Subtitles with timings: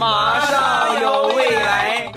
[0.00, 2.10] 马上有未来。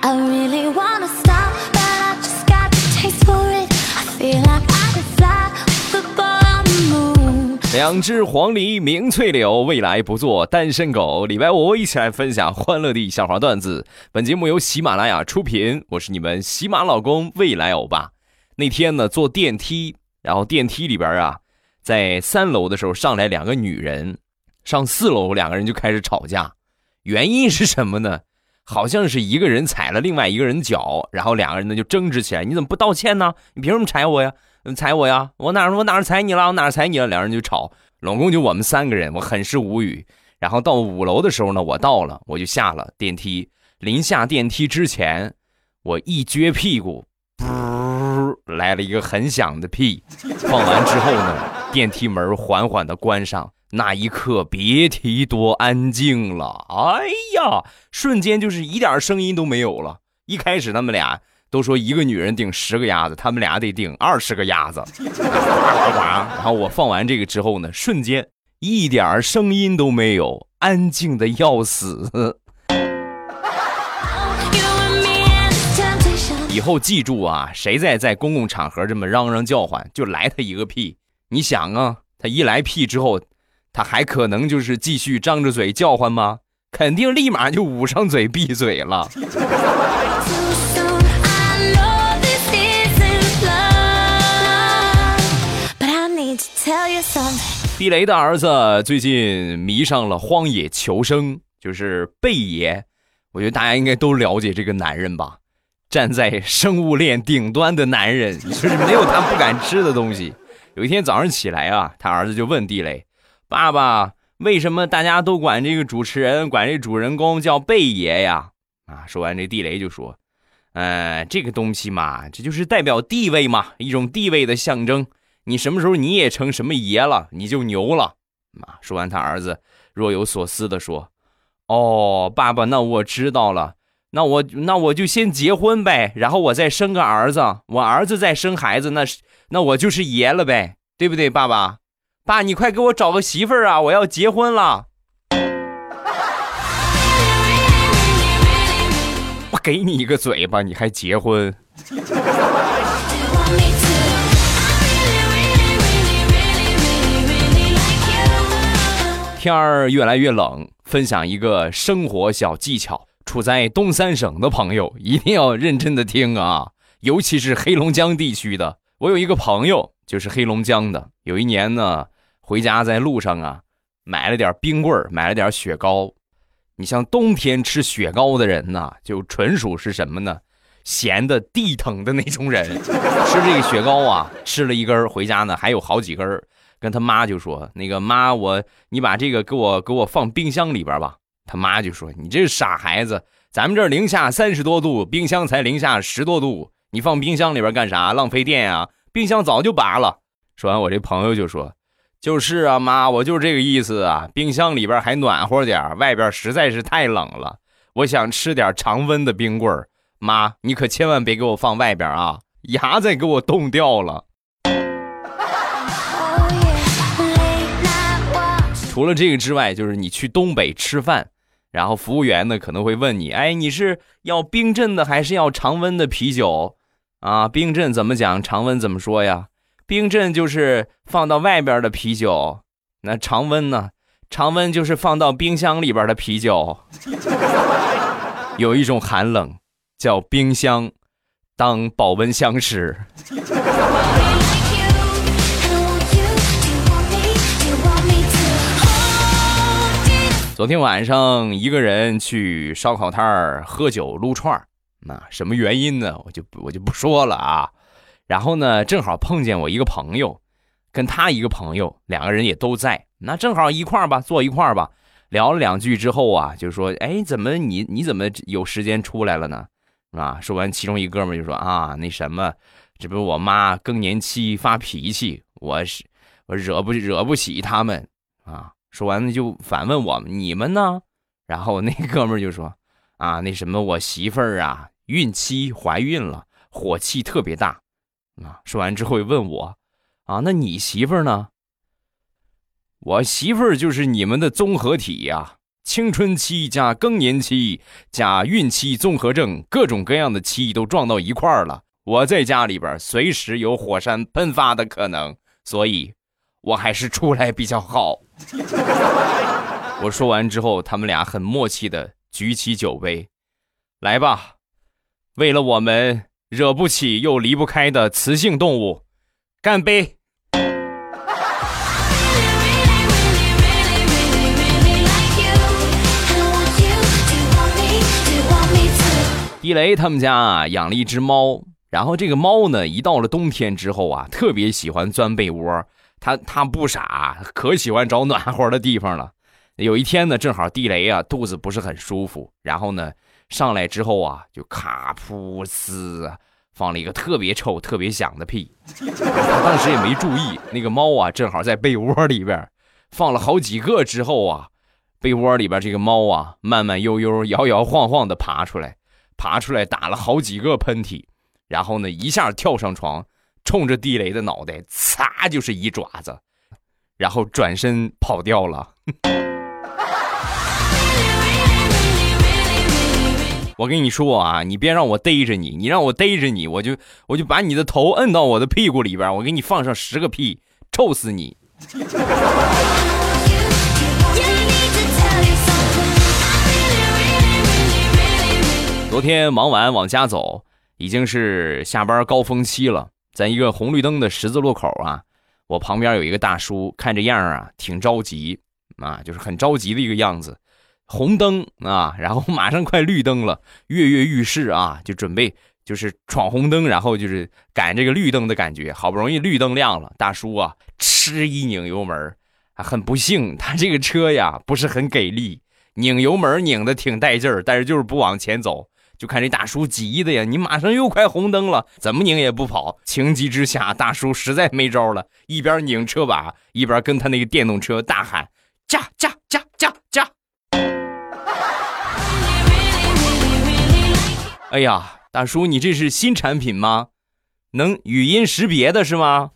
[0.00, 3.70] I really wanna stop, but I just got the taste for it.
[3.94, 5.50] I feel like I could fly
[5.92, 7.58] with a ball on the moon.
[7.74, 11.26] 两只黄鹂鸣翠柳，未来不做单身狗。
[11.26, 13.86] 礼拜五一起来分享欢乐的笑话段子。
[14.10, 18.13] 本节目由喜马拉雅出品，我是你们喜马老公未来欧巴。
[18.56, 21.38] 那天呢，坐电梯，然后电梯里边啊，
[21.82, 24.18] 在三楼的时候上来两个女人，
[24.64, 26.54] 上四楼两个人就开始吵架，
[27.02, 28.20] 原因是什么呢？
[28.66, 32.44] 好像是一个人踩了另外一个人脚，然后两个人呢就争执起来。
[32.44, 33.34] 你怎么不道歉呢？
[33.52, 34.32] 你凭什么踩我呀？
[34.74, 35.32] 踩我呀？
[35.36, 36.46] 我哪我哪踩你了？
[36.46, 37.06] 我哪踩你了？
[37.06, 40.06] 两人就吵，总共就我们三个人，我很是无语。
[40.38, 43.50] 然后到五楼的时候呢，我到了，我就下了电梯。
[43.80, 45.34] 临下电梯之前，
[45.82, 47.04] 我一撅屁股，
[48.46, 50.02] 来了一个很响的屁。
[50.38, 51.36] 放完之后呢，
[51.72, 53.52] 电梯门缓缓的关上。
[53.70, 56.64] 那一刻，别提多安静了。
[56.68, 59.98] 哎呀，瞬间就是一点声音都没有了。
[60.26, 64.84] 一开始他们俩都说一个女人顶十个鸭子，他们俩得顶二十个鸭子。
[65.12, 68.28] 然后我放完这个之后呢，瞬间
[68.60, 72.38] 一点声音都没有，安静的要死。
[76.54, 80.96] 以后记住啊，谁再在公共场合这么嚷嚷叫唤，就来他一个屁。
[81.30, 83.20] 你想啊，他一来屁之后，
[83.72, 86.38] 他还可能就是继续张着嘴叫唤吗？
[86.70, 89.10] 肯定立马就捂上嘴闭嘴了。
[97.76, 102.84] 地雷的儿子最近迷上了荒野求生，就是贝爷。
[103.32, 105.38] 我觉得大家应该都了解这个男人吧？
[105.94, 110.34] 站在生物链顶端的男人，就是没有他不敢吃的东西。
[110.74, 113.06] 有一天早上起来啊，他儿子就问地雷
[113.48, 118.50] ：“爸爸，为什么大家都管这个主持人、管这主人公叫贝爷呀？”
[118.90, 120.18] 啊，说完这地雷就说
[120.74, 125.06] ：“呃，这个东西嘛，这就是代表地位嘛，一种地位的象征。
[125.44, 128.14] 你什么时候你也成什么爷了，你就牛了。”
[128.66, 129.60] 啊，说完他儿子
[129.92, 131.12] 若有所思的说
[131.68, 133.74] ：“哦，爸爸，那我知道了。
[134.16, 141.78] 那我那我就先结婚呗，然后我再生个儿子，我儿子再生孩子，那是那我就是爷了呗，对不对，爸爸？
[142.24, 144.84] 爸，你快给我找个媳妇儿啊，我要结婚了。
[149.50, 151.52] 我给你一个嘴巴，你还结婚？
[159.40, 163.08] 天儿越来越冷，分享一个生活小技巧。
[163.24, 168.78] 处在东三省的朋友一定要认真的听啊，尤其是黑龙江地区的。
[168.98, 172.06] 我有一个朋友就是黑龙江的，有一年呢，
[172.40, 173.62] 回家在路上啊，
[174.04, 176.12] 买了点冰棍儿，买了点雪糕。
[176.76, 180.38] 你像冬天吃雪糕的人呐，就纯属是什么呢？
[180.84, 182.64] 闲的地疼的那种人。
[182.66, 186.44] 吃这个雪糕啊，吃了一根儿回家呢，还有好几根儿。
[186.78, 198.12] 跟他妈就说：“那个妈，我你把这个给我给我放冰箱里边吧。”他妈就说：“你这是傻孩子，咱们这儿零下三十多度，冰箱才零下十多度，你放冰箱里边干啥？
[198.12, 198.88] 浪费电啊！
[199.12, 200.20] 冰箱早就拔了。”
[200.56, 201.74] 说完，我这朋友就说
[202.20, 204.28] ：“就是啊，妈，我就是这个意思啊。
[204.32, 207.58] 冰箱里边还暖和点外边实在是太冷了，
[207.94, 209.88] 我想吃点常温的冰棍儿。
[210.18, 214.24] 妈，你可千万别给我放外边啊，牙再给我冻掉了。”
[218.36, 218.90] Oh.
[218.90, 221.28] 除了这个之外，就是你去东北吃饭，
[221.74, 226.76] 然后服务员呢可能会问你，哎，你是要冰镇的还是要常温的啤酒？
[227.18, 228.40] 啊，冰镇怎么讲？
[228.40, 229.48] 常温怎么说呀？
[229.84, 232.60] 冰镇就是放到外边的啤酒，
[233.02, 233.90] 那常温呢？
[234.30, 236.78] 常温就是放到冰箱里边的啤酒。
[238.56, 239.56] 有一种寒冷
[239.98, 240.92] 叫冰箱
[241.56, 242.96] 当保温箱使。
[250.54, 254.68] 昨天晚上一个人去烧烤摊儿喝酒撸串儿，
[255.00, 256.16] 那什么原因呢？
[256.24, 257.68] 我就我就不说了啊。
[258.28, 260.40] 然后呢，正好碰见我一个朋友，
[260.92, 264.92] 跟他一个朋友，两个人也都在，那正好一块儿吧，坐一块儿吧。
[265.28, 269.66] 聊了两句之后啊，就说：“哎，怎么你你怎么有时间出来了呢？”
[270.16, 272.52] 啊，说完，其中一哥们就说：“啊，那什么，
[272.96, 276.04] 这不是我妈更年期发脾气，我是
[276.46, 278.06] 我惹不惹不起他们
[278.44, 281.02] 啊。”说完了就反问我：“你们呢？”
[281.48, 282.76] 然后那哥们就说
[283.18, 287.80] ：“啊，那什么，我媳妇儿啊，孕期怀孕了，火气特别大，
[288.40, 289.76] 啊，说完之后又问我，
[290.26, 291.48] 啊，那你媳妇儿呢？
[293.00, 297.80] 我媳妇儿就是你们的综合体呀，青春期加更年期
[298.12, 301.82] 加孕期综合症，各种各样的期都撞到一块儿了。
[302.04, 306.14] 我在家里边随时有火山喷发的可能，所以，
[306.66, 308.20] 我还是出来比较好。
[310.02, 313.28] 我说完之后，他们俩很默契的举起酒杯，
[314.00, 314.54] 来吧，
[315.36, 319.02] 为了我们惹不起又离不开的雌性动物，
[319.60, 320.16] 干杯！
[329.60, 335.84] 地雷他们家啊养了一只猫，然后这个猫呢，一到了冬天之后啊，特别喜欢钻被窝。
[336.24, 339.32] 他他不傻，可喜欢找暖和的地方了。
[339.76, 343.12] 有一天呢，正好地雷啊肚子不是很舒服，然后呢
[343.50, 346.34] 上来之后啊，就卡噗呲
[346.72, 348.74] 放了一个特别臭、特别响的屁。
[348.86, 352.70] 他当时也没注意，那个猫啊正好在被窝里边
[353.10, 354.68] 放了好几个之后啊，
[355.20, 358.96] 被窝里边这个猫啊慢慢悠悠、摇摇晃晃的爬出来。
[359.36, 361.24] 爬出来打了好几个喷嚏，
[361.68, 363.26] 然后呢，一下跳上床，
[363.64, 366.38] 冲着地雷的脑袋擦就是一爪子，
[367.16, 368.90] 然后转身跑掉了。
[373.76, 376.96] 我跟你说啊，你别让我逮着你，你让我逮着你，我就
[377.26, 380.60] 我就把你的头摁到我的屁股里边，我给你放上十个屁，
[380.92, 381.56] 臭死你！
[389.10, 390.64] 昨天忙完往家走，
[390.98, 393.08] 已经是下班高峰期了。
[393.34, 395.20] 在一个红绿灯的十字路口啊，
[395.66, 398.58] 我旁边有一个大叔，看这样啊，挺着急
[398.96, 400.56] 啊，就是很着急的一个样子。
[401.06, 405.52] 红灯啊，然后马上快绿灯了，跃跃欲试啊，就准备
[405.84, 408.92] 就是闯红灯，然后就是赶这个绿灯的感觉。
[408.92, 412.36] 好不容易绿灯亮了，大叔啊，吃一拧油门，
[412.76, 415.60] 很不幸，他这个车呀不是很给力，
[415.94, 418.88] 拧油门拧的挺带劲儿，但是就是不往前走。
[419.24, 422.98] 就看这大叔急的呀，你马上又快红灯了，怎么拧也不跑。
[423.06, 428.46] 情急之下，大叔实在没招了，一边拧车把，一边跟他那个电动车大喊
[428.86, 430.28] ：“驾驾驾驾驾！”
[434.70, 437.06] 哎呀，大叔，你这是新产品吗？
[437.70, 439.52] 能语音识别的是吗？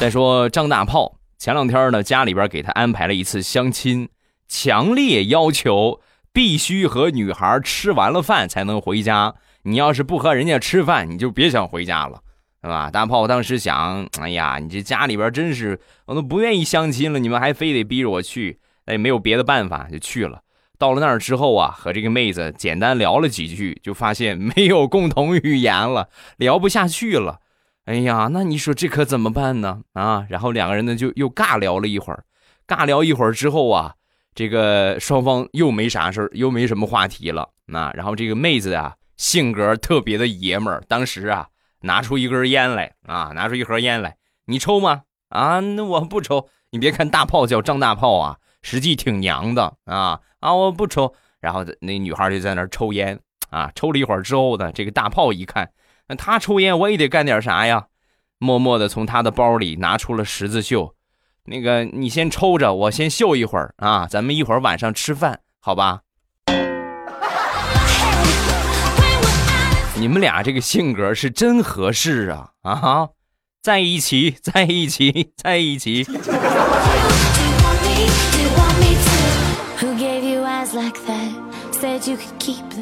[0.00, 1.19] 再说张大炮。
[1.40, 4.10] 前两天呢，家里边给他安排了一次相亲，
[4.46, 6.02] 强烈要求
[6.34, 9.34] 必须和女孩吃完了饭才能回家。
[9.62, 12.20] 你要是不和人家吃饭，你就别想回家了，
[12.62, 12.90] 是吧？
[12.90, 20.42] 大炮当时想，哎呀，你这家里边真是，我都不愿意相亲了，你们还非得逼着我去，那也没有别的办法，就去了。
[20.76, 27.40] 到了那儿之后啊，和这个妹子简单聊了几句，就发现没有共同语言了，聊不下去了。
[27.86, 29.82] 哎呀，那你说这可怎么办呢？
[29.94, 32.24] 啊，然后两个人呢就又尬聊了一会儿，
[32.66, 33.94] 尬聊一会儿之后啊，
[34.34, 37.48] 这个双方又没啥事又没什么话题了。
[37.66, 41.48] 那然后这个妹子啊，性格特别的爷们儿，当时啊
[41.80, 45.02] 拿出一根烟来啊，拿出一盒烟来，你抽吗？
[45.30, 46.48] 啊，那我不抽。
[46.70, 51.12] 你别看大炮叫张大炮啊，实际挺娘的啊啊，我不抽。
[51.40, 53.18] 然后那女孩就在那抽烟
[53.48, 55.68] 啊，抽了一会儿之后呢，这个大炮一看。
[56.10, 57.86] 那他抽烟，我也得干点啥呀？
[58.38, 60.96] 默默的从他的包里拿出了十字绣，
[61.44, 66.00] 那个你先抽着，我先绣一会儿啊，咱们一会儿晚上吃饭，好吧？
[69.94, 73.08] 你们俩这个性格是真合适啊啊！
[73.62, 76.02] 在一起，在一起，在一起。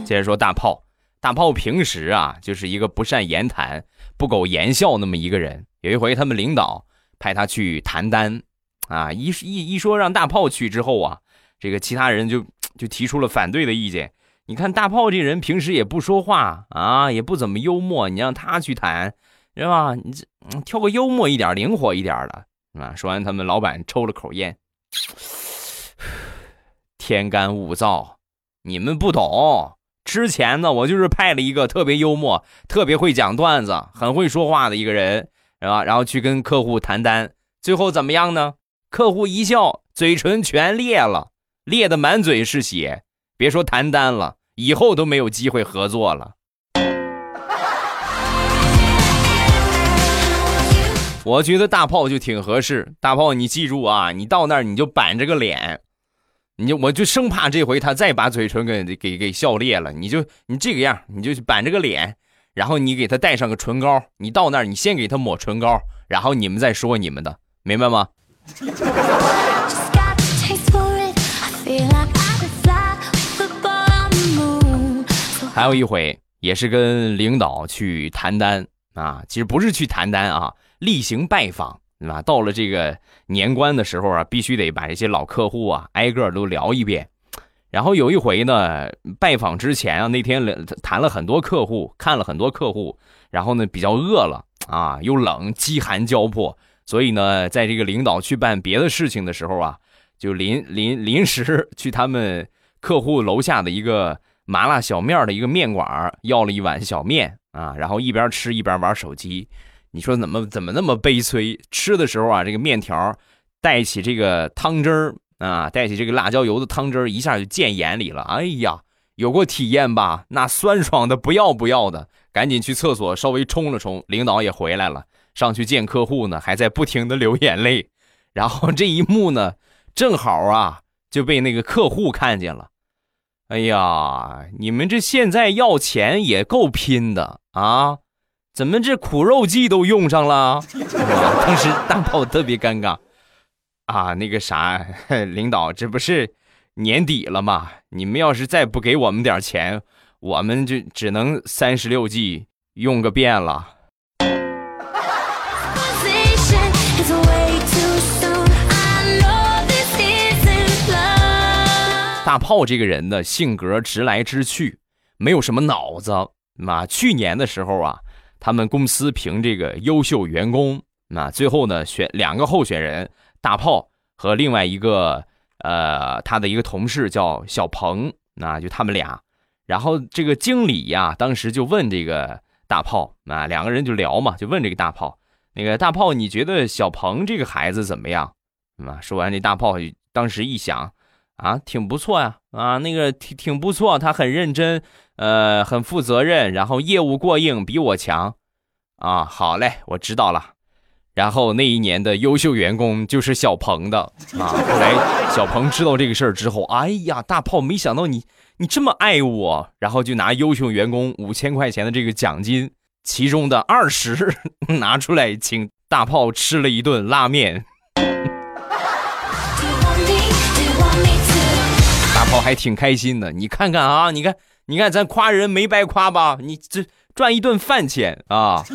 [0.06, 0.87] 接着说大炮。
[1.20, 3.84] 大炮平时啊，就是一个不善言谈、
[4.16, 5.66] 不苟言笑那么一个人。
[5.80, 6.86] 有一回，他们领导
[7.18, 8.42] 派他去谈单，
[8.88, 11.18] 啊，一一一说让大炮去之后啊，
[11.58, 12.46] 这个其他人就
[12.76, 14.12] 就提出了反对的意见。
[14.46, 19.12] 你看大炮这人平时也不说话啊，也不怎么幽默，你让他去谈，
[19.56, 19.94] 是吧？
[19.94, 20.24] 你这
[20.60, 22.46] 挑个幽默一点、灵活一点的，
[22.80, 22.94] 啊。
[22.94, 24.56] 说完，他们老板抽了口烟，
[26.96, 28.14] 天干物燥，
[28.62, 29.77] 你们不懂。
[30.08, 35.28] 之前呢，我就是派了一个特别幽默、特别会讲段子、很会说话的一个人，
[35.60, 35.84] 是吧？
[35.84, 38.54] 然后去跟客户谈单，最后怎么样呢？
[38.88, 41.28] 客户一笑，嘴唇全裂了，
[41.64, 43.02] 裂的满嘴是血。
[43.36, 46.36] 别说谈单了，以后都没有机会合作了。
[51.22, 52.94] 我觉得大炮就挺合适。
[52.98, 55.82] 大炮，你记住啊，你到那儿你就板着个脸，
[56.60, 59.92] 你我就生怕这回他再把嘴唇给给给笑裂了。
[59.92, 62.16] 你就你这个样，你就板着个脸，
[62.52, 64.02] 然后你给他带上个唇膏。
[64.16, 68.08] 你到那儿，你先给他抹唇膏，然后你们再说你们的，明白吗？
[75.54, 81.80] 还有一回，也是跟领导去谈单啊，其实不是去谈单啊，例行拜访。
[82.06, 87.08] 啊，到了这个年关的时候啊，必须得把这些老客户啊挨个都聊一遍。
[87.70, 88.88] 然后有一回呢，
[89.18, 90.42] 拜访之前啊，那天
[90.82, 92.98] 谈了很多客户，看了很多客户，
[93.30, 99.76] 然后呢比较饿了啊，又冷，饥寒交迫，所以呢，在这个领导去办别的事情的时候啊，
[100.18, 102.48] 就临临临时 去他们
[102.80, 109.46] 客户楼下的一个麻辣小面的一个面馆要了一碗小面啊，然后一边吃一边玩手机。
[109.90, 111.58] 你说怎么怎么那么悲催？
[111.70, 113.16] 吃的时候啊，这个面条
[113.60, 118.22] 带起这个汤汁儿啊，带起这个辣椒油的汤汁儿，一下就溅眼里了。
[118.22, 118.80] 哎呀，
[119.14, 120.24] 有过体验吧？
[120.28, 124.04] 那酸爽的不要不要的，赶紧去厕所稍微冲了冲。
[124.08, 125.04] 领导也回来了，
[125.34, 127.88] 上去见客户呢，还在不停的流眼泪。
[128.34, 129.54] 然后这一幕呢，
[129.94, 132.68] 正好啊就被那个客户看见了。
[133.48, 137.98] 哎呀，你们这现在要钱也够拼的啊！
[138.58, 140.60] 怎么这苦肉计都用上了？
[141.46, 142.98] 当时大炮特别尴尬
[143.86, 144.14] 啊！
[144.14, 144.84] 那个啥，
[145.32, 146.28] 领导，这不是
[146.74, 147.70] 年底了吗？
[147.90, 149.80] 你们要是再不给我们点钱，
[150.18, 153.64] 我们就只能三十六计用个遍了。
[162.24, 164.80] 大炮这个人的性格直来直去，
[165.16, 166.12] 没有什么脑子。
[166.54, 168.00] 妈，去年的时候啊。
[168.40, 175.24] 他们公司评这个优秀员工，那最后呢选两个候选人，大炮和另外一个
[175.58, 179.20] 呃他的一个同事叫小鹏，那就他们俩。
[179.66, 185.18] 然后这个经理呀，当时就问这个大炮，啊两个人就聊嘛，就问这个大炮，
[185.54, 188.34] 那个大炮你觉得小鹏这个孩子怎么样？
[188.86, 189.74] 啊，说完这大炮
[190.12, 190.92] 当时一想，
[191.36, 194.82] 啊挺不错呀，啊那个挺挺不错，他很认真。
[195.18, 198.36] 呃，很负责任，然后业务过硬，比我强，
[198.98, 200.50] 啊，好嘞，我知道了。
[201.12, 204.00] 然后那一年的优秀员工就是小鹏的
[204.38, 204.46] 啊。
[204.46, 204.94] 后来
[205.34, 208.22] 小鹏知道这个事儿之后，哎呀，大炮，没想到你
[208.58, 212.70] 你这么爱我，然后就拿优秀员工五千块钱的这个奖金，
[213.02, 214.36] 其中的二十
[214.78, 217.64] 拿出来请大炮吃了一顿拉面。
[222.14, 224.36] 大炮还挺开心的，你看看啊，你看。
[224.70, 226.36] 你看，咱夸人没白夸吧？
[226.42, 226.84] 你这
[227.14, 228.62] 赚一顿饭钱啊！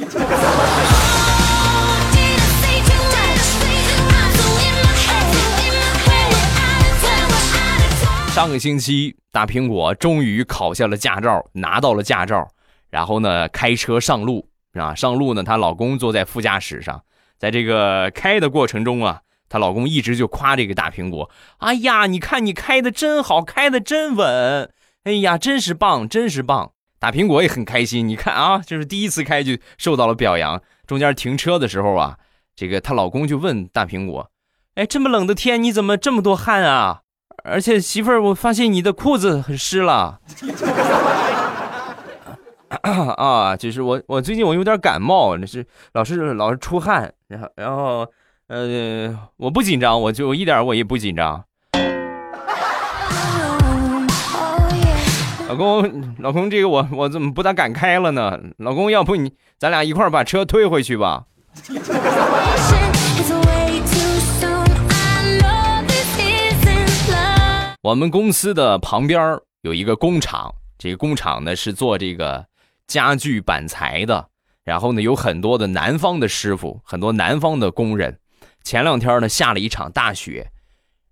[8.34, 12.48] 上个星期，大苹果终于考下了驾照，拿到了驾照，
[12.90, 17.04] 然后呢，开车上路啊，上路呢，她老公坐在副驾驶上，
[17.38, 21.30] 在这个开的过程中啊，她老公一直就夸这个大苹果
[21.62, 24.72] ：“哎呀，你看你开的真好，开的真稳。”
[25.04, 26.72] 哎呀，真是棒，真是棒！
[26.98, 28.08] 大苹果也很开心。
[28.08, 30.62] 你看啊，就是第一次开就受到了表扬。
[30.88, 32.18] 中间停车的时候啊，
[32.56, 34.32] 这个她老公就问大苹果
[34.76, 37.02] ：“哎，这么冷的天，你怎么这么多汗啊？
[37.44, 40.22] 而且媳妇儿，我发现你的裤子很湿了。”
[43.18, 48.08] 啊，就是我，我最近我有点感冒，那是老是老是出汗，然后然后
[48.48, 51.44] 呃，我不紧张，我就一点我也不紧张。
[55.54, 58.40] 老公，老公，这个我我怎么不大敢开了呢？
[58.58, 61.26] 老公，要不你咱俩一块儿把车推回去吧。
[67.82, 72.48] 我们公司的旁边有一个工厂，这个工厂呢是做这个
[72.88, 74.30] 家具板材的，
[74.64, 78.18] 然后呢有很多的南方的师傅，很多南方的工人。
[78.64, 80.50] 前两天呢下了一场大雪，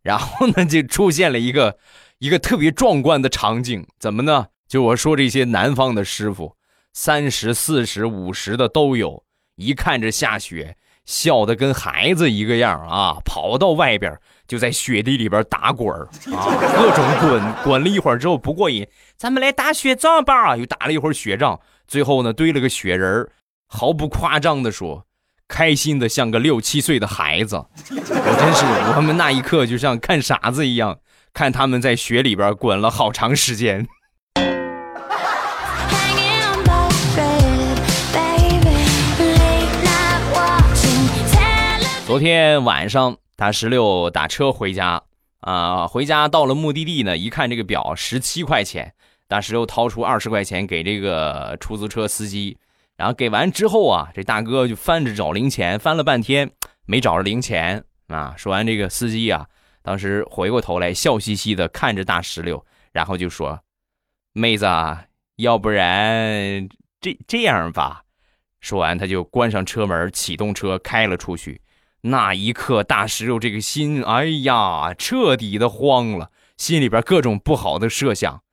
[0.01, 1.77] 然后呢就出现了一个。
[2.21, 4.45] 一个特别壮观的场景，怎么呢？
[4.67, 6.55] 就我说这些南方的师傅，
[6.93, 9.23] 三十四十五十的都有，
[9.55, 14.15] 一看这下雪，笑得跟孩子一个样啊，跑到外边
[14.47, 15.89] 就在雪地里边打滚
[16.31, 16.45] 啊，
[16.77, 18.87] 各种滚，滚了一会儿之后不过瘾，
[19.17, 23.27] 咱们来打雪仗吧，又打了一会儿雪仗，最后呢堆了个雪人
[23.65, 25.07] 毫不夸张的说，
[25.47, 28.63] 开心的像个六七岁的孩子，我真是，
[28.95, 30.99] 我们那一刻就像看傻子一样。
[31.33, 33.87] 看他们在雪里边滚了好长时间。
[42.05, 45.01] 昨天晚上，大石榴打车回家。
[45.39, 48.93] 啊，回家到了目的地呢，一看这个表十七块钱，
[49.27, 52.57] 大石榴掏出二十块钱给这个出租车司机，
[52.95, 56.51] 然后给完之后啊，这大哥就翻着找零钱，翻了半天
[56.85, 57.83] 没找着零钱。
[58.07, 58.35] 啊。
[58.37, 59.47] 说完这个司机啊，
[59.81, 63.61] 当时回过头来笑嘻嘻的看着大石榴，然后就说
[64.33, 65.05] ：“妹子啊，
[65.37, 66.69] 要不然
[66.99, 68.03] 这这样吧。”
[68.61, 71.61] 说完他就关上车门，启动车开了出去。
[72.01, 78.43] 那一刻，大石榴这个心，哎呀，彻底的慌了，心里边各种不好的设想。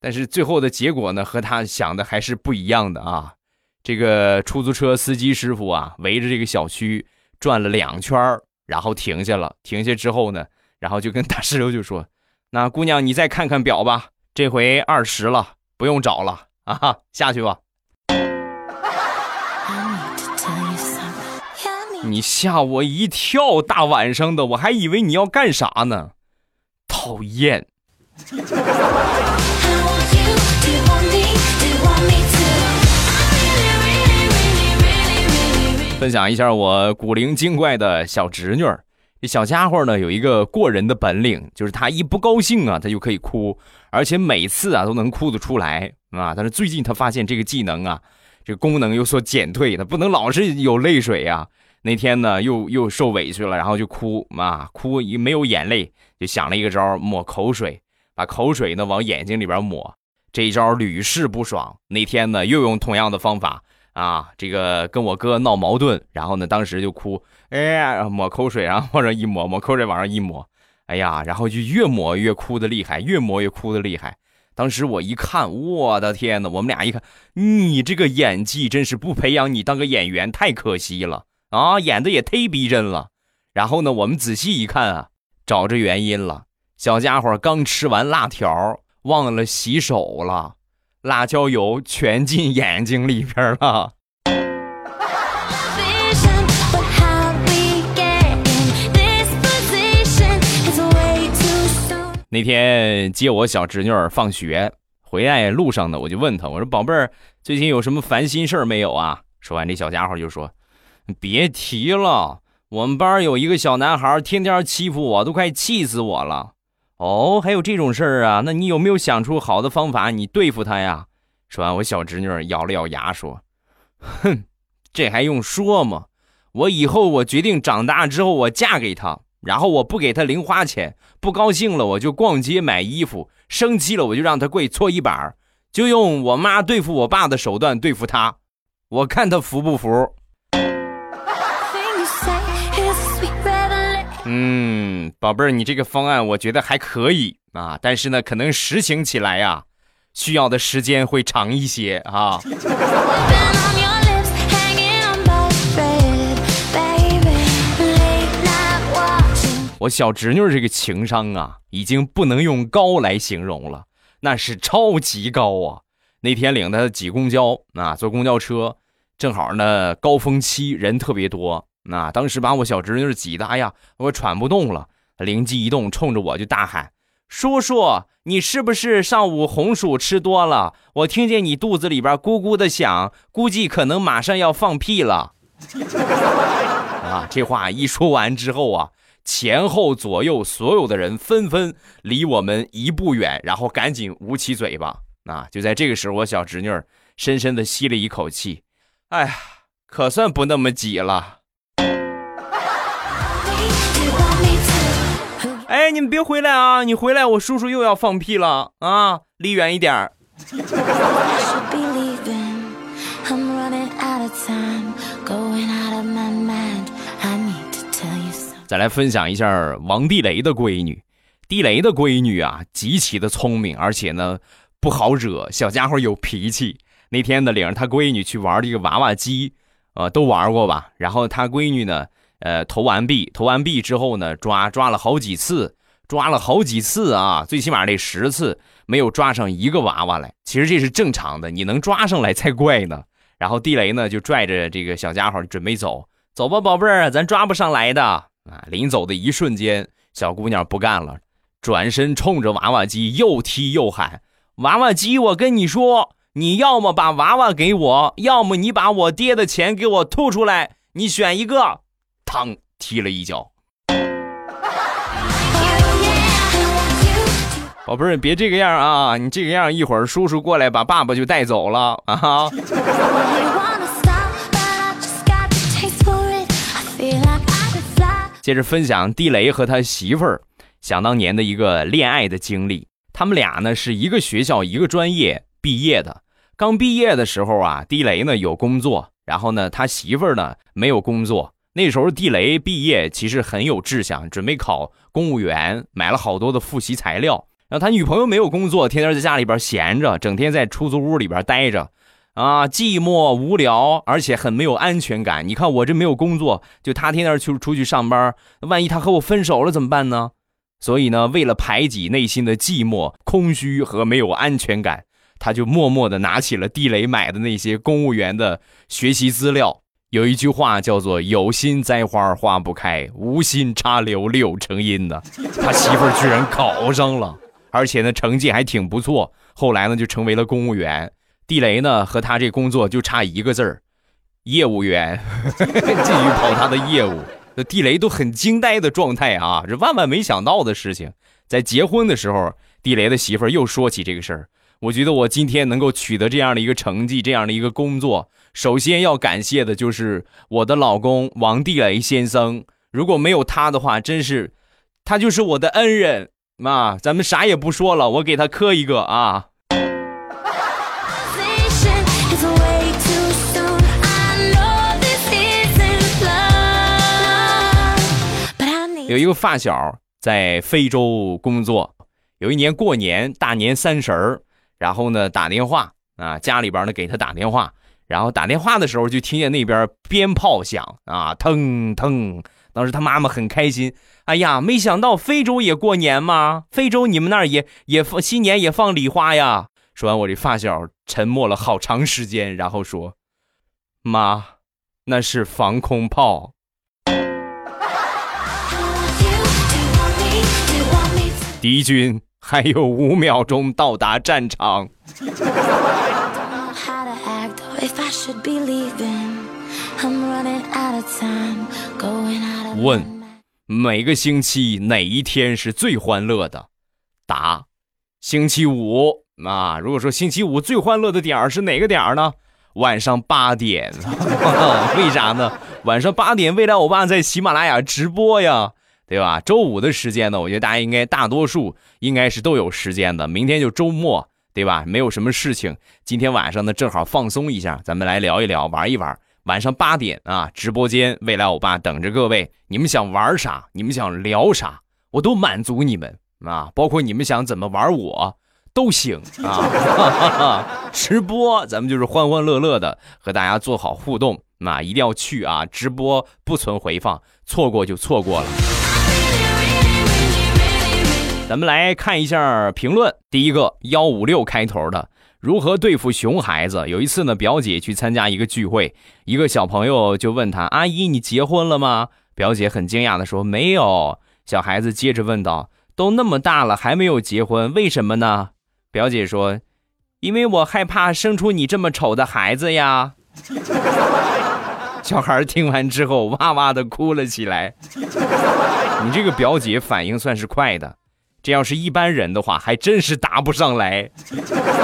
[0.00, 3.34] 但是最后的结果呢，和他想的还是不一样的啊。
[3.82, 7.06] 这个出租车司机师傅啊，围着这个小区
[7.38, 8.18] 转了两圈
[8.66, 9.56] 然后停下了。
[9.62, 10.46] 停下之后呢，
[10.78, 12.06] 然后就跟大石榴就说
[12.50, 17.58] ：“那姑娘，你再看看表吧，这回二十了，不用找了啊，下去吧。”
[22.04, 26.10] 你吓我一跳，大晚上的，我还以为你要干啥呢，
[26.86, 27.66] 讨厌。
[35.98, 38.84] 分享一下我古灵精怪的小侄女儿，
[39.26, 43.58] 小家伙呢有一个过人的本领，就是他一不高兴啊，他就可以哭，
[43.90, 46.34] 而且每次啊都能哭得出来啊。
[46.34, 48.00] 但是最近他发现这个技能啊，
[48.44, 51.46] 这个功能有所减退，他不能老是有泪水呀。
[51.82, 57.80] 那天呢，又又受委屈了，然后就哭啊，哭一没有眼泪，就想了一个招，抹口水，
[58.14, 59.94] 把口水呢往眼睛里边抹，
[60.32, 61.76] 这一招屡试不爽。
[61.88, 63.62] 那天呢，又用同样的方法
[63.96, 70.46] 啊，这个跟我哥闹矛盾，然后呢，当时就哭，哎呀，抹口水，然后往上一抹，抹口水往上一抹，
[70.84, 74.18] 哎呀，然后就越抹越哭的厉害，越抹越哭的厉害。
[74.54, 81.24] 当时我一看，我的天呐，我们俩一看，你这个演技真是不培养你当个演员太可惜了。
[81.48, 83.08] 啊，演的也忒逼真了。
[83.54, 85.08] 然后呢，我们仔细一看啊，
[85.46, 86.44] 找着原因了。
[86.76, 90.55] 小家伙刚吃完辣条，忘了洗手了，
[91.06, 93.92] 辣椒油全进眼睛里边了。
[102.28, 110.50] 那天接我小侄女儿放学回来路上呢，我就问她，我说：“宝贝儿，最近有什么烦心事儿没有啊？”说完，这小家伙就说。
[111.20, 116.55] 别提了，我们班有一个小男孩，天天欺负我，都快气死我了。
[116.98, 118.42] 哦，还有这种事儿啊？
[118.44, 121.06] 那你有没有想出好的方法，你对付他呀？
[121.48, 123.42] 说完，我小侄女咬了咬牙说
[124.00, 124.44] ：“哼，
[124.92, 126.06] 这还用说吗？
[126.52, 135.36] 我以后我决定长大之后我嫁给他，然后我不给他零花钱，不高兴了我就逛街买衣服，生气了我就让他跪搓衣板，
[135.70, 138.38] 就用我妈对付我爸的手段对付他，
[138.88, 140.14] 我看他服不服。”
[144.28, 149.64] 嗯，宝贝儿，你这个方案我觉得还可以啊，但是呢，可能实行起来呀，
[150.12, 152.40] 需要的时间会长一些啊。
[159.78, 163.84] 我小侄女这个情商啊，已经不能用高来形容了，
[164.20, 165.82] 那是超级高啊。
[166.22, 168.78] 那天领她挤公交啊，坐公交车，
[169.16, 171.68] 正好呢高峰期人特别多。
[171.88, 174.88] 那当时把我小侄女挤得，哎呀，我喘不动了。
[175.18, 176.92] 灵机一动，冲着我就大喊
[177.28, 180.74] ：“叔叔，你是不是上午红薯吃多了？
[180.94, 185.32] 我听见你肚子里边咕咕的响，估计可能马上要放屁了。
[187.06, 188.90] ”啊，这话一说完之后啊，
[189.24, 194.98] 前后左右所有的人纷纷离我们一步远，然后赶紧捂起嘴巴。
[195.24, 196.68] 啊，就在这个时候，我小侄女
[197.16, 198.62] 深深的吸了一口气，
[199.08, 199.34] 哎呀，
[199.86, 201.38] 可算不那么挤了。
[205.68, 206.84] 哎，你们别回来啊！
[206.84, 209.22] 你回来，我叔叔又要放屁了啊！
[209.36, 210.12] 离远一点儿。
[218.68, 221.02] 再来分享一下王地雷的闺女，
[221.48, 224.38] 地雷的闺女啊，极其的聪明，而且呢
[224.80, 226.78] 不好惹，小家伙有脾气。
[227.08, 229.54] 那天呢，领着他闺女去玩这个娃娃机，
[229.94, 230.90] 呃，都玩过吧？
[230.96, 232.06] 然后他闺女呢。
[232.40, 240.32] 呃，投完币，投完币之后呢，抓抓了好几次，抓了好几次啊，最起码得十次，没有抓上一个娃娃来。
[240.44, 243.02] 其实这是正常的，你能抓上来才怪呢。
[243.38, 248.26] 然后地雷呢就拽着这个小家伙准备走，走吧，宝贝儿，咱抓不上来的啊。
[248.68, 251.18] 临走的一瞬间，小姑娘不干了，
[251.60, 254.20] 转身冲着娃娃机又踢又喊
[254.62, 261.80] ：“娃娃机，我跟你说，你要么把娃娃给我，要么你把我爹的钱给我吐出来，你选一个。”
[262.26, 263.50] 嘡，踢了一脚。
[267.86, 269.16] 宝贝儿，别这个样啊！
[269.16, 272.50] 你这个样，一会儿叔叔过来把爸爸就带走了啊！
[278.42, 280.42] 接着分享地雷和他媳妇儿
[280.80, 282.88] 想当年的一个恋爱的经历。
[283.12, 286.22] 他们俩呢是一个学校一个专业毕业的。
[286.56, 291.54] 刚毕业的时候啊，地雷呢有工作，然后呢他媳妇儿呢没有工作。
[291.76, 297.48] 那时候地雷毕业其实很有志向，准备考公务员，买了好多的复习材料。
[297.68, 301.90] 然后他女朋友没有工作，天天在家里边闲着，整天在出租屋里边待着，
[302.32, 305.46] 啊，寂寞无聊，而且很没有安全感。
[305.46, 310.30] 你看我这没有工作，就他天天去出去上班，万一他和我分手了怎么办呢？
[310.80, 315.04] 所以呢，为了排挤内心的寂寞、空虚和没有安全感，
[315.38, 319.82] 他就默默地拿起了地雷买的那些公务员的学习资料。
[320.10, 325.20] 有一句话叫做“有心栽花花不开，无心插柳柳成荫”的，
[325.60, 327.36] 他媳妇儿居然考上了。
[327.72, 329.32] 而且呢，成绩还挺不错。
[329.52, 331.10] 后来呢，就成为了公务员。
[331.48, 333.82] 地雷呢，和他这工作就差一个字儿，
[334.44, 335.20] 业务员，
[335.58, 337.20] 继续跑他的业务。
[337.56, 341.12] 这地雷都很惊呆的状态啊，这万万没想到的事情。
[341.48, 344.48] 在结婚的时候，地雷的媳妇儿又说起这个事儿。
[344.80, 352.64] 我觉得我今天能够取得这样的一个成绩，这样的一个工作，首先要感谢的就是我的老公王地雷先生。
[352.90, 354.54] 如果没有他的话，真是，
[355.04, 356.30] 他就是我的恩人。
[356.56, 359.48] 妈，咱们啥也不说了，我给他磕一个啊！
[369.06, 371.94] 有一个发小在非洲工作，
[372.38, 374.40] 有一年过年大年三十儿，
[374.78, 377.74] 然后呢打电话啊，家里边呢给他打电话，
[378.06, 382.42] 然后打电话的时候就听见那边鞭炮响啊，腾腾。
[382.72, 383.94] 当时他妈妈很开心，
[384.26, 386.64] 哎呀，没想到非洲也过年吗？
[386.70, 389.68] 非洲你们那儿也也放新年也放礼花呀？
[389.94, 393.14] 说完，我这发小沉默了好长时间，然后说
[394.04, 394.44] ：“妈，
[395.06, 396.52] 那是防空炮。”
[401.62, 404.90] 敌军还有五秒钟到达战场。
[412.82, 413.04] 问：
[413.66, 416.68] 每个星期哪一天是最欢乐的？
[417.26, 417.66] 答：
[418.20, 419.26] 星期五。
[419.44, 422.32] 啊，如果说星期五最欢乐的点儿是哪个点儿呢？
[422.76, 423.92] 晚上八点。
[424.96, 425.52] 为啥呢？
[425.84, 428.72] 晚上八点，未来欧巴在喜马拉雅直播呀，
[429.06, 429.40] 对吧？
[429.40, 433.28] 周五的时间呢，我觉得大家应该大多数应该是都有时间的。
[433.28, 434.84] 明天就周末，对吧？
[434.86, 435.76] 没有什么事情。
[436.02, 439.14] 今天晚上呢，正好放松一下，咱们来聊一聊，玩一玩。
[439.42, 442.50] 晚上八点啊，直播间未来欧巴等着各位。
[442.68, 443.66] 你们想玩啥？
[443.72, 444.80] 你们想聊啥？
[445.10, 446.70] 我都满足你们啊！
[446.74, 448.38] 包括你们想怎么玩我
[448.72, 450.64] 都行啊！
[450.90, 455.66] 直播咱们就是欢欢乐乐的和大家做好互动，那一定要去啊！
[455.66, 458.46] 直播不存回放，错过就错过了。
[461.48, 465.08] 咱们来看一下评论，第一个幺五六开头的。
[465.38, 466.88] 如何对付熊孩子？
[466.88, 478.48] 有一次呢，表姐去参加一个聚会，一个小朋友就问他：“阿姨，你结婚了吗？”表姐很惊讶的说：“没有。”小孩子接着问道：“都那么大了还没有结婚，为什么呢？”
[478.90, 479.60] 表姐说
[480.18, 483.12] ：“因为我害怕生出你这么丑的孩子呀。
[485.04, 487.76] ”小孩听完之后哇哇的哭了起来。
[487.94, 490.96] 你这个表姐反应算是快的，
[491.46, 494.10] 这要是一般人的话，还真是答不上来。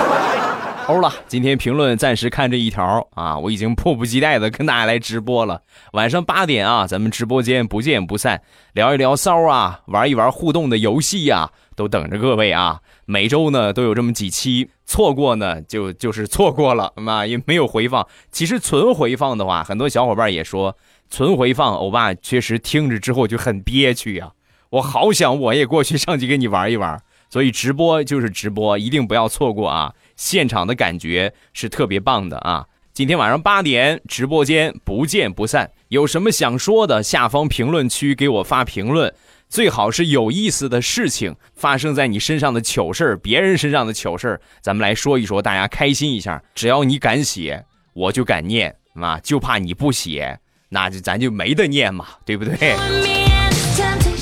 [0.86, 5.60] 欧了，今天评论暂时看这一条啊，我已经迫不及待的跟大家来直播了。
[5.94, 8.40] 晚上八点啊，咱们直播间不见不散，
[8.74, 12.78] 聊一聊骚啊，玩一玩互动的游戏呀，都等着各位啊。
[13.06, 18.06] 每周呢都有这么几期，错过呢就就是错过了嘛，也没有回放。
[18.30, 20.76] 其实存回放的话，很多小伙伴也说
[21.10, 24.30] 存回放，欧巴确实听着之后就很憋屈呀。
[24.72, 29.92] 我好想我也过去上去跟你玩一玩， 所以直播就是直播，一定不要错过啊。
[30.16, 32.64] 现场的感觉是特别棒的啊！
[32.94, 35.70] 今天晚上八点直播间不见不散。
[35.88, 39.12] 有什么想说的，下方评论区给我发评论，
[39.48, 46.42] 最好是有意思的事情发生在你身上的糗事儿，别人身上的糗事儿，咱们来说一说，大家开心一下。
[46.54, 49.18] 只要你敢写，我就敢念啊！
[49.22, 50.38] 就怕你不写，
[50.70, 53.21] 那就咱就没得念嘛，对不对？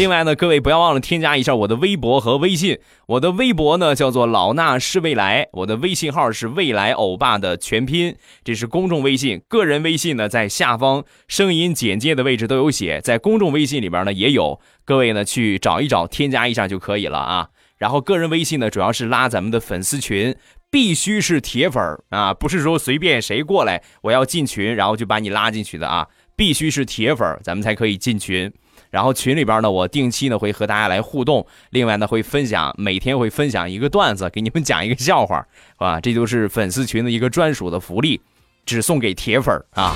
[0.01, 2.79] 另外呢，各位不要忘了添加一下我的微博和微信。
[3.05, 9.43] 我的微博呢叫做老衲是未来，我的微信号是未来欧巴的全拼，这是公众微信。
[9.47, 17.49] 个人微信呢在下方声音简介的位置都有写，在公众微信里边呢也有，各位呢去找一找，添加一下就可以了啊。
[17.77, 20.35] 然后个人微信呢，主要是拉咱们的粉丝群，
[20.71, 28.51] 必须是铁粉啊，不是说随便谁过来我要进群，然后就把你拉进去的啊，必须是铁粉，咱们才可以进群。
[28.91, 38.21] 然后群里边呢，我定期呢会和大家来互动，另外呢会分享，每天会分享一个段子，给你们讲一个笑话，啊，这就是粉丝群的一个专属的福利，
[38.67, 39.95] 只送给铁粉啊。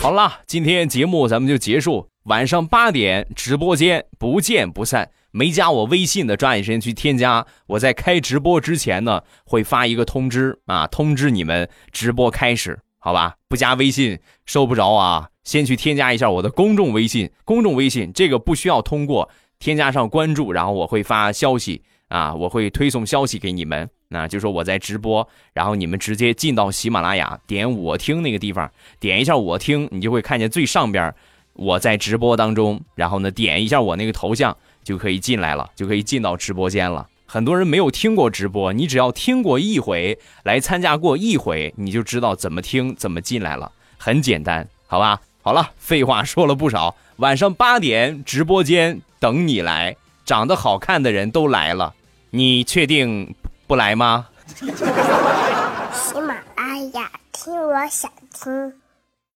[0.00, 5.10] 好了，今天节目咱们就结束，晚上八点直播间不见不散。
[5.34, 7.46] 没加我微信的，抓紧时间去添加。
[7.68, 13.36] 我在开直播之前呢，会发一个通知啊，通知你们直播开始，好吧？
[13.48, 15.31] 不加微信收不着啊。
[15.44, 19.28] 先去添加一下我的公众微信，公众微信这个不需要通过，
[19.58, 31.12] 添加上关注，然后我会发消息啊，我会推送消息给你们，那就说我在直播，然后你们直接进到喜马拉雅，点我听那个地方，点一下我听，你就会看见最上边
[31.54, 37.08] 我在直播当中，然后呢点一下我那个头像就可以进来了，就可以进到直播间了。
[37.26, 45.20] 很多人没有听过直播，你只要听过一回，来参加过一回，你就知道怎么听怎么进来了，很简单，好吧？
[45.42, 46.94] 好了，废话说了不少。
[47.16, 51.94] 晚上八点直播间等你来，长得好看的人都来了，
[52.30, 53.34] 你确定
[53.66, 54.28] 不来吗？
[54.56, 58.81] 喜马拉雅，听我想听。